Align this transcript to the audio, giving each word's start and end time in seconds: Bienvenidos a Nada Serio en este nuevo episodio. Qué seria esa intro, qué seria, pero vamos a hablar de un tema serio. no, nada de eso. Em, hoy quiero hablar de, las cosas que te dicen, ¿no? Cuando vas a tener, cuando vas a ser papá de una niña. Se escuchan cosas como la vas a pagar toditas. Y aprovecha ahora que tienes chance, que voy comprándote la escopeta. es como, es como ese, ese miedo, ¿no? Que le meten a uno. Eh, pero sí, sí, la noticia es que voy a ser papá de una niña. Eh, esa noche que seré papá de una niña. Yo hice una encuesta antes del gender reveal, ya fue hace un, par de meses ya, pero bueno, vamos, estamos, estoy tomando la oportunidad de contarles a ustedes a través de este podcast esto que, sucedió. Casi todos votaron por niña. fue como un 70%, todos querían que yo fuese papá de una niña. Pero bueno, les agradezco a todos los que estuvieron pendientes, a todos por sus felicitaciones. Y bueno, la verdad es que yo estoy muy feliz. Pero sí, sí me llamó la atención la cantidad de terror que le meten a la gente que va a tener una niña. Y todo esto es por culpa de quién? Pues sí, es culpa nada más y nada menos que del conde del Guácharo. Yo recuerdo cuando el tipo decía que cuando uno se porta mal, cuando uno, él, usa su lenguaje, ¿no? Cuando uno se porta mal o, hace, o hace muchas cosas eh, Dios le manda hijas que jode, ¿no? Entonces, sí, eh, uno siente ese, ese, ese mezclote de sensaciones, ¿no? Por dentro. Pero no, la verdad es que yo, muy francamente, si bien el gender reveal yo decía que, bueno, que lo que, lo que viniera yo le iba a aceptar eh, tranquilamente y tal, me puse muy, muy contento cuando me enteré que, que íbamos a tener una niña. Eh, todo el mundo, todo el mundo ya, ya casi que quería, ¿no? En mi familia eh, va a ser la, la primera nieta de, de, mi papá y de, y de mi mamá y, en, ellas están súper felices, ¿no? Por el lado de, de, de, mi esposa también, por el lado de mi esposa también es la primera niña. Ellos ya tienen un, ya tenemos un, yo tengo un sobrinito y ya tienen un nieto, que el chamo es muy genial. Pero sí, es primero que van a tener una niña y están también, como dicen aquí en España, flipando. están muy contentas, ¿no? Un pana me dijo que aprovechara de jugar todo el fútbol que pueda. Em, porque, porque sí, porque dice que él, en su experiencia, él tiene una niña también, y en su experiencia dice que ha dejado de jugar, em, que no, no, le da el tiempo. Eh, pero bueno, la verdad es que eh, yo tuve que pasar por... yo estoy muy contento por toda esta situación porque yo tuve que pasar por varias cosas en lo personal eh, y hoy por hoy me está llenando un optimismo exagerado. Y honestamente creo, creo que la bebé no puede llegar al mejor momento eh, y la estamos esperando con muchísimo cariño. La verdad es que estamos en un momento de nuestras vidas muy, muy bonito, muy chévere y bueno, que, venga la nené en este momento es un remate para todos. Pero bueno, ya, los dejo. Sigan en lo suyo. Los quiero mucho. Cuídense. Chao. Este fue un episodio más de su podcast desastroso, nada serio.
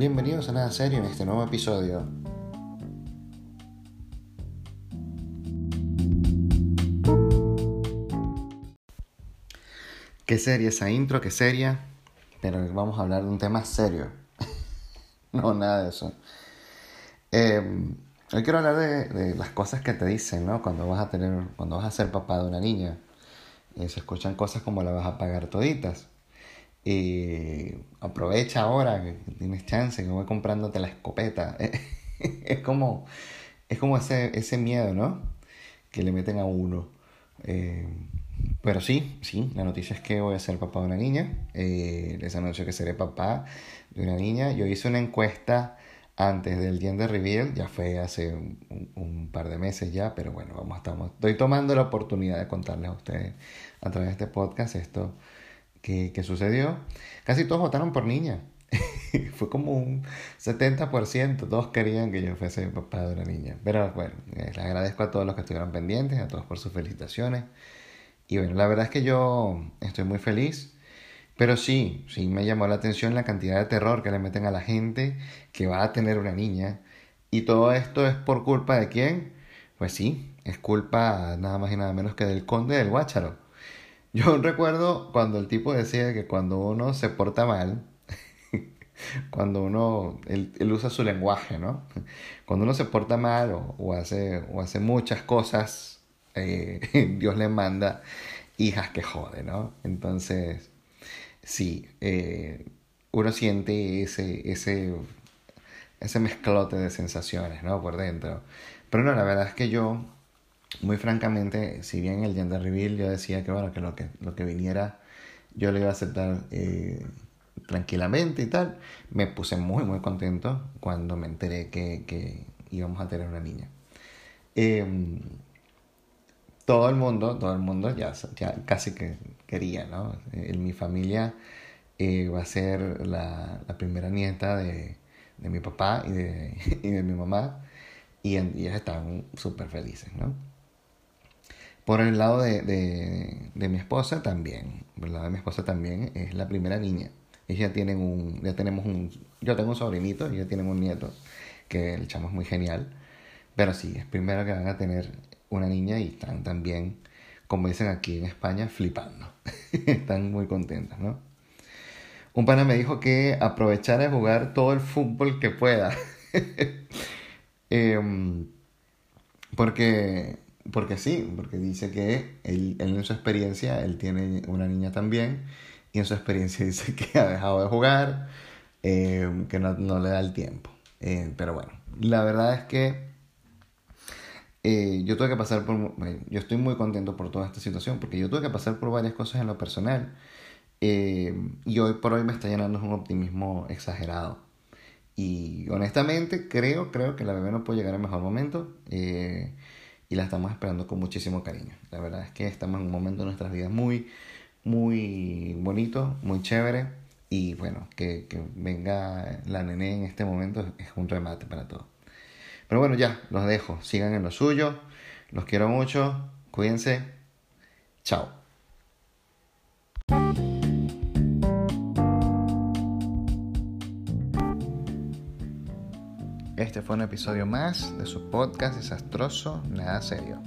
Bienvenidos 0.00 0.48
a 0.48 0.52
Nada 0.52 0.70
Serio 0.70 1.00
en 1.00 1.04
este 1.04 1.26
nuevo 1.26 1.44
episodio. 1.44 2.08
Qué 10.24 10.38
seria 10.38 10.70
esa 10.70 10.88
intro, 10.88 11.20
qué 11.20 11.30
seria, 11.30 11.80
pero 12.40 12.66
vamos 12.72 12.98
a 12.98 13.02
hablar 13.02 13.24
de 13.24 13.28
un 13.28 13.36
tema 13.36 13.62
serio. 13.66 14.06
no, 15.32 15.52
nada 15.52 15.82
de 15.82 15.90
eso. 15.90 16.14
Em, 17.30 17.94
hoy 18.32 18.42
quiero 18.42 18.60
hablar 18.60 18.76
de, 18.76 19.34
las 19.34 19.50
cosas 19.50 19.82
que 19.82 19.92
te 19.92 20.06
dicen, 20.06 20.46
¿no? 20.46 20.62
Cuando 20.62 20.88
vas 20.88 21.00
a 21.00 21.10
tener, 21.10 21.46
cuando 21.56 21.76
vas 21.76 21.84
a 21.84 21.90
ser 21.90 22.10
papá 22.10 22.38
de 22.38 22.48
una 22.48 22.58
niña. 22.58 22.96
Se 23.76 24.00
escuchan 24.00 24.34
cosas 24.34 24.62
como 24.62 24.82
la 24.82 24.92
vas 24.92 25.04
a 25.04 25.18
pagar 25.18 25.48
toditas. 25.48 26.06
Y 26.84 27.74
aprovecha 28.00 28.62
ahora 28.62 29.02
que 29.02 29.12
tienes 29.34 29.66
chance, 29.66 30.02
que 30.02 30.08
voy 30.08 30.24
comprándote 30.24 30.80
la 30.80 30.88
escopeta. 30.88 31.56
es 32.18 32.58
como, 32.60 33.06
es 33.68 33.78
como 33.78 33.96
ese, 33.96 34.36
ese 34.38 34.58
miedo, 34.58 34.94
¿no? 34.94 35.22
Que 35.90 36.02
le 36.02 36.12
meten 36.12 36.38
a 36.38 36.44
uno. 36.44 36.88
Eh, 37.44 37.86
pero 38.62 38.80
sí, 38.80 39.18
sí, 39.22 39.50
la 39.54 39.64
noticia 39.64 39.94
es 39.94 40.02
que 40.02 40.20
voy 40.20 40.34
a 40.34 40.38
ser 40.38 40.58
papá 40.58 40.80
de 40.80 40.86
una 40.86 40.96
niña. 40.96 41.48
Eh, 41.54 42.18
esa 42.22 42.40
noche 42.40 42.64
que 42.64 42.72
seré 42.72 42.94
papá 42.94 43.44
de 43.90 44.02
una 44.02 44.16
niña. 44.16 44.52
Yo 44.52 44.66
hice 44.66 44.88
una 44.88 44.98
encuesta 44.98 45.76
antes 46.16 46.58
del 46.58 46.80
gender 46.80 47.10
reveal, 47.10 47.54
ya 47.54 47.68
fue 47.68 47.98
hace 47.98 48.34
un, 48.34 49.30
par 49.32 49.48
de 49.48 49.56
meses 49.56 49.92
ya, 49.92 50.14
pero 50.14 50.32
bueno, 50.32 50.54
vamos, 50.54 50.76
estamos, 50.76 51.12
estoy 51.12 51.36
tomando 51.36 51.74
la 51.74 51.82
oportunidad 51.82 52.38
de 52.38 52.46
contarles 52.46 52.90
a 52.90 52.92
ustedes 52.92 53.34
a 53.80 53.90
través 53.90 54.08
de 54.08 54.12
este 54.12 54.26
podcast 54.26 54.74
esto 54.74 55.14
que, 55.82 56.22
sucedió. 56.22 56.78
Casi 57.24 57.44
todos 57.44 57.60
votaron 57.60 57.92
por 57.92 58.04
niña. 58.04 58.40
fue 59.34 59.50
como 59.50 59.72
un 59.72 60.04
70%, 60.38 61.48
todos 61.48 61.68
querían 61.68 62.12
que 62.12 62.22
yo 62.22 62.36
fuese 62.36 62.66
papá 62.68 63.06
de 63.06 63.14
una 63.14 63.24
niña. 63.24 63.56
Pero 63.64 63.92
bueno, 63.92 64.14
les 64.34 64.56
agradezco 64.58 65.02
a 65.02 65.10
todos 65.10 65.26
los 65.26 65.34
que 65.34 65.42
estuvieron 65.42 65.72
pendientes, 65.72 66.18
a 66.20 66.28
todos 66.28 66.44
por 66.44 66.58
sus 66.58 66.72
felicitaciones. 66.72 67.44
Y 68.28 68.38
bueno, 68.38 68.54
la 68.54 68.66
verdad 68.68 68.84
es 68.86 68.90
que 68.90 69.02
yo 69.02 69.64
estoy 69.80 70.04
muy 70.04 70.18
feliz. 70.18 70.74
Pero 71.36 71.56
sí, 71.56 72.04
sí 72.08 72.28
me 72.28 72.44
llamó 72.44 72.66
la 72.66 72.74
atención 72.76 73.14
la 73.14 73.24
cantidad 73.24 73.58
de 73.58 73.64
terror 73.64 74.02
que 74.02 74.10
le 74.10 74.18
meten 74.18 74.44
a 74.46 74.50
la 74.50 74.60
gente 74.60 75.16
que 75.52 75.66
va 75.66 75.82
a 75.82 75.92
tener 75.92 76.18
una 76.18 76.32
niña. 76.32 76.80
Y 77.30 77.42
todo 77.42 77.72
esto 77.72 78.06
es 78.06 78.14
por 78.14 78.44
culpa 78.44 78.78
de 78.78 78.88
quién? 78.90 79.32
Pues 79.78 79.92
sí, 79.92 80.34
es 80.44 80.58
culpa 80.58 81.36
nada 81.38 81.58
más 81.58 81.72
y 81.72 81.76
nada 81.76 81.92
menos 81.94 82.14
que 82.14 82.26
del 82.26 82.44
conde 82.46 82.76
del 82.76 82.90
Guácharo. 82.90 83.38
Yo 84.12 84.38
recuerdo 84.42 85.12
cuando 85.12 85.38
el 85.38 85.48
tipo 85.48 85.72
decía 85.72 86.12
que 86.12 86.26
cuando 86.26 86.58
uno 86.58 86.94
se 86.94 87.08
porta 87.08 87.46
mal, 87.46 87.82
cuando 89.30 89.62
uno, 89.62 90.20
él, 90.26 90.52
usa 90.72 90.90
su 90.90 91.04
lenguaje, 91.04 91.58
¿no? 91.58 91.82
Cuando 92.46 92.64
uno 92.64 92.74
se 92.74 92.84
porta 92.84 93.16
mal 93.16 93.52
o, 93.78 93.92
hace, 93.94 94.42
o 94.52 94.60
hace 94.60 94.80
muchas 94.80 95.22
cosas 95.22 96.00
eh, 96.34 97.16
Dios 97.18 97.36
le 97.36 97.48
manda 97.48 98.02
hijas 98.58 98.90
que 98.90 99.02
jode, 99.02 99.42
¿no? 99.42 99.72
Entonces, 99.84 100.70
sí, 101.42 101.88
eh, 102.00 102.66
uno 103.12 103.32
siente 103.32 104.02
ese, 104.02 104.50
ese, 104.50 104.94
ese 106.00 106.20
mezclote 106.20 106.76
de 106.76 106.90
sensaciones, 106.90 107.62
¿no? 107.62 107.80
Por 107.82 107.96
dentro. 107.96 108.42
Pero 108.90 109.04
no, 109.04 109.14
la 109.14 109.24
verdad 109.24 109.48
es 109.48 109.54
que 109.54 109.68
yo, 109.70 110.04
muy 110.82 110.96
francamente, 110.96 111.82
si 111.82 112.00
bien 112.00 112.24
el 112.24 112.34
gender 112.34 112.62
reveal 112.62 112.96
yo 112.96 113.10
decía 113.10 113.44
que, 113.44 113.52
bueno, 113.52 113.72
que 113.72 113.80
lo 113.80 113.94
que, 113.94 114.08
lo 114.20 114.34
que 114.34 114.44
viniera 114.44 115.00
yo 115.54 115.72
le 115.72 115.80
iba 115.80 115.88
a 115.88 115.92
aceptar 115.92 116.44
eh, 116.50 117.04
tranquilamente 117.66 118.42
y 118.42 118.46
tal, 118.46 118.78
me 119.10 119.26
puse 119.26 119.56
muy, 119.56 119.84
muy 119.84 120.00
contento 120.00 120.62
cuando 120.80 121.16
me 121.16 121.26
enteré 121.26 121.70
que, 121.70 122.04
que 122.06 122.46
íbamos 122.70 123.00
a 123.00 123.08
tener 123.08 123.28
una 123.28 123.40
niña. 123.40 123.68
Eh, 124.54 124.84
todo 126.64 126.88
el 126.88 126.96
mundo, 126.96 127.36
todo 127.38 127.52
el 127.52 127.58
mundo 127.58 127.94
ya, 127.96 128.12
ya 128.36 128.54
casi 128.64 128.94
que 128.94 129.16
quería, 129.46 129.86
¿no? 129.86 130.14
En 130.32 130.62
mi 130.62 130.72
familia 130.72 131.34
eh, 131.98 132.28
va 132.28 132.42
a 132.42 132.44
ser 132.44 133.06
la, 133.06 133.60
la 133.66 133.76
primera 133.76 134.08
nieta 134.08 134.56
de, 134.56 134.96
de, 135.38 135.50
mi 135.50 135.60
papá 135.60 136.04
y 136.06 136.12
de, 136.12 136.56
y 136.82 136.90
de 136.90 137.02
mi 137.02 137.14
mamá 137.14 137.64
y, 138.22 138.36
en, 138.36 138.52
ellas 138.56 138.76
están 138.76 139.24
súper 139.34 139.68
felices, 139.68 140.12
¿no? 140.14 140.34
Por 141.84 142.00
el 142.00 142.18
lado 142.18 142.42
de, 142.42 142.62
de, 142.62 143.50
de, 143.54 143.68
mi 143.68 143.78
esposa 143.78 144.22
también, 144.22 144.84
por 144.96 145.08
el 145.08 145.12
lado 145.14 145.24
de 145.24 145.30
mi 145.30 145.38
esposa 145.38 145.64
también 145.64 146.12
es 146.14 146.34
la 146.34 146.46
primera 146.48 146.78
niña. 146.78 147.10
Ellos 147.48 147.60
ya 147.60 147.72
tienen 147.72 147.98
un, 147.98 148.40
ya 148.42 148.54
tenemos 148.54 148.84
un, 148.86 149.10
yo 149.40 149.56
tengo 149.56 149.70
un 149.70 149.76
sobrinito 149.76 150.32
y 150.32 150.38
ya 150.38 150.46
tienen 150.46 150.66
un 150.66 150.78
nieto, 150.80 151.12
que 151.68 151.94
el 151.94 152.06
chamo 152.06 152.28
es 152.28 152.34
muy 152.34 152.44
genial. 152.44 152.92
Pero 153.56 153.74
sí, 153.74 153.94
es 153.96 154.06
primero 154.06 154.44
que 154.44 154.52
van 154.52 154.68
a 154.68 154.76
tener 154.78 155.10
una 155.48 155.66
niña 155.66 155.98
y 155.98 156.08
están 156.08 156.44
también, 156.44 156.98
como 157.48 157.68
dicen 157.68 157.88
aquí 157.88 158.18
en 158.18 158.26
España, 158.26 158.68
flipando. 158.68 159.26
están 159.86 160.30
muy 160.32 160.46
contentas, 160.46 160.98
¿no? 161.00 161.18
Un 162.32 162.46
pana 162.46 162.64
me 162.64 162.74
dijo 162.74 163.00
que 163.00 163.36
aprovechara 163.40 164.04
de 164.04 164.10
jugar 164.10 164.54
todo 164.54 164.72
el 164.72 164.80
fútbol 164.80 165.40
que 165.40 165.50
pueda. 165.50 165.92
Em, 167.72 168.48
porque, 169.56 170.38
porque 170.72 170.96
sí, 170.98 171.32
porque 171.36 171.58
dice 171.58 171.90
que 171.90 172.38
él, 172.44 172.76
en 172.78 173.02
su 173.04 173.12
experiencia, 173.12 173.82
él 173.84 173.98
tiene 173.98 174.42
una 174.48 174.66
niña 174.66 174.92
también, 174.92 175.44
y 175.92 175.98
en 175.98 176.04
su 176.04 176.14
experiencia 176.14 176.64
dice 176.66 176.94
que 176.94 177.18
ha 177.18 177.28
dejado 177.28 177.62
de 177.62 177.68
jugar, 177.68 178.28
em, 178.82 179.46
que 179.48 179.58
no, 179.58 179.74
no, 179.74 179.98
le 180.00 180.10
da 180.10 180.20
el 180.20 180.32
tiempo. 180.32 180.70
Eh, 181.00 181.32
pero 181.36 181.54
bueno, 181.54 181.72
la 182.00 182.24
verdad 182.24 182.54
es 182.54 182.64
que 182.64 183.10
eh, 184.62 185.02
yo 185.04 185.16
tuve 185.16 185.28
que 185.30 185.36
pasar 185.36 185.64
por... 185.64 185.94
yo 186.28 186.38
estoy 186.38 186.58
muy 186.58 186.76
contento 186.76 187.16
por 187.16 187.30
toda 187.30 187.46
esta 187.46 187.60
situación 187.60 187.98
porque 187.98 188.18
yo 188.18 188.28
tuve 188.28 188.42
que 188.42 188.50
pasar 188.50 188.78
por 188.78 188.90
varias 188.90 189.14
cosas 189.14 189.40
en 189.40 189.46
lo 189.46 189.56
personal 189.56 190.14
eh, 190.80 191.34
y 191.64 191.78
hoy 191.78 191.94
por 191.94 192.12
hoy 192.12 192.24
me 192.24 192.32
está 192.32 192.48
llenando 192.48 192.78
un 192.78 192.92
optimismo 192.92 193.66
exagerado. 193.68 194.38
Y 195.16 195.68
honestamente 195.70 196.48
creo, 196.48 196.90
creo 196.92 197.16
que 197.16 197.24
la 197.24 197.32
bebé 197.34 197.52
no 197.52 197.64
puede 197.64 197.78
llegar 197.80 197.94
al 197.94 198.00
mejor 198.00 198.22
momento 198.22 198.74
eh, 198.90 199.54
y 200.10 200.16
la 200.16 200.24
estamos 200.24 200.50
esperando 200.50 200.86
con 200.86 200.98
muchísimo 200.98 201.42
cariño. 201.42 201.72
La 201.90 202.00
verdad 202.00 202.22
es 202.24 202.30
que 202.32 202.46
estamos 202.46 202.80
en 202.80 202.86
un 202.86 202.92
momento 202.92 203.22
de 203.22 203.26
nuestras 203.26 203.52
vidas 203.52 203.70
muy, 203.70 204.10
muy 204.64 205.54
bonito, 205.58 206.16
muy 206.22 206.42
chévere 206.42 206.88
y 207.30 207.54
bueno, 207.54 207.88
que, 207.96 208.26
venga 208.56 209.40
la 209.46 209.62
nené 209.62 209.94
en 209.94 210.04
este 210.04 210.24
momento 210.24 210.66
es 210.78 210.88
un 210.96 211.08
remate 211.08 211.46
para 211.46 211.68
todos. 211.68 211.84
Pero 212.68 212.80
bueno, 212.80 212.96
ya, 212.96 213.20
los 213.30 213.46
dejo. 213.46 213.78
Sigan 213.82 214.12
en 214.14 214.22
lo 214.22 214.30
suyo. 214.30 214.78
Los 215.30 215.44
quiero 215.44 215.68
mucho. 215.68 216.28
Cuídense. 216.50 217.02
Chao. 218.04 218.39
Este 226.60 226.82
fue 226.82 226.94
un 226.94 227.00
episodio 227.00 227.46
más 227.46 227.96
de 227.96 228.04
su 228.04 228.28
podcast 228.28 228.76
desastroso, 228.76 229.62
nada 229.70 230.02
serio. 230.02 230.42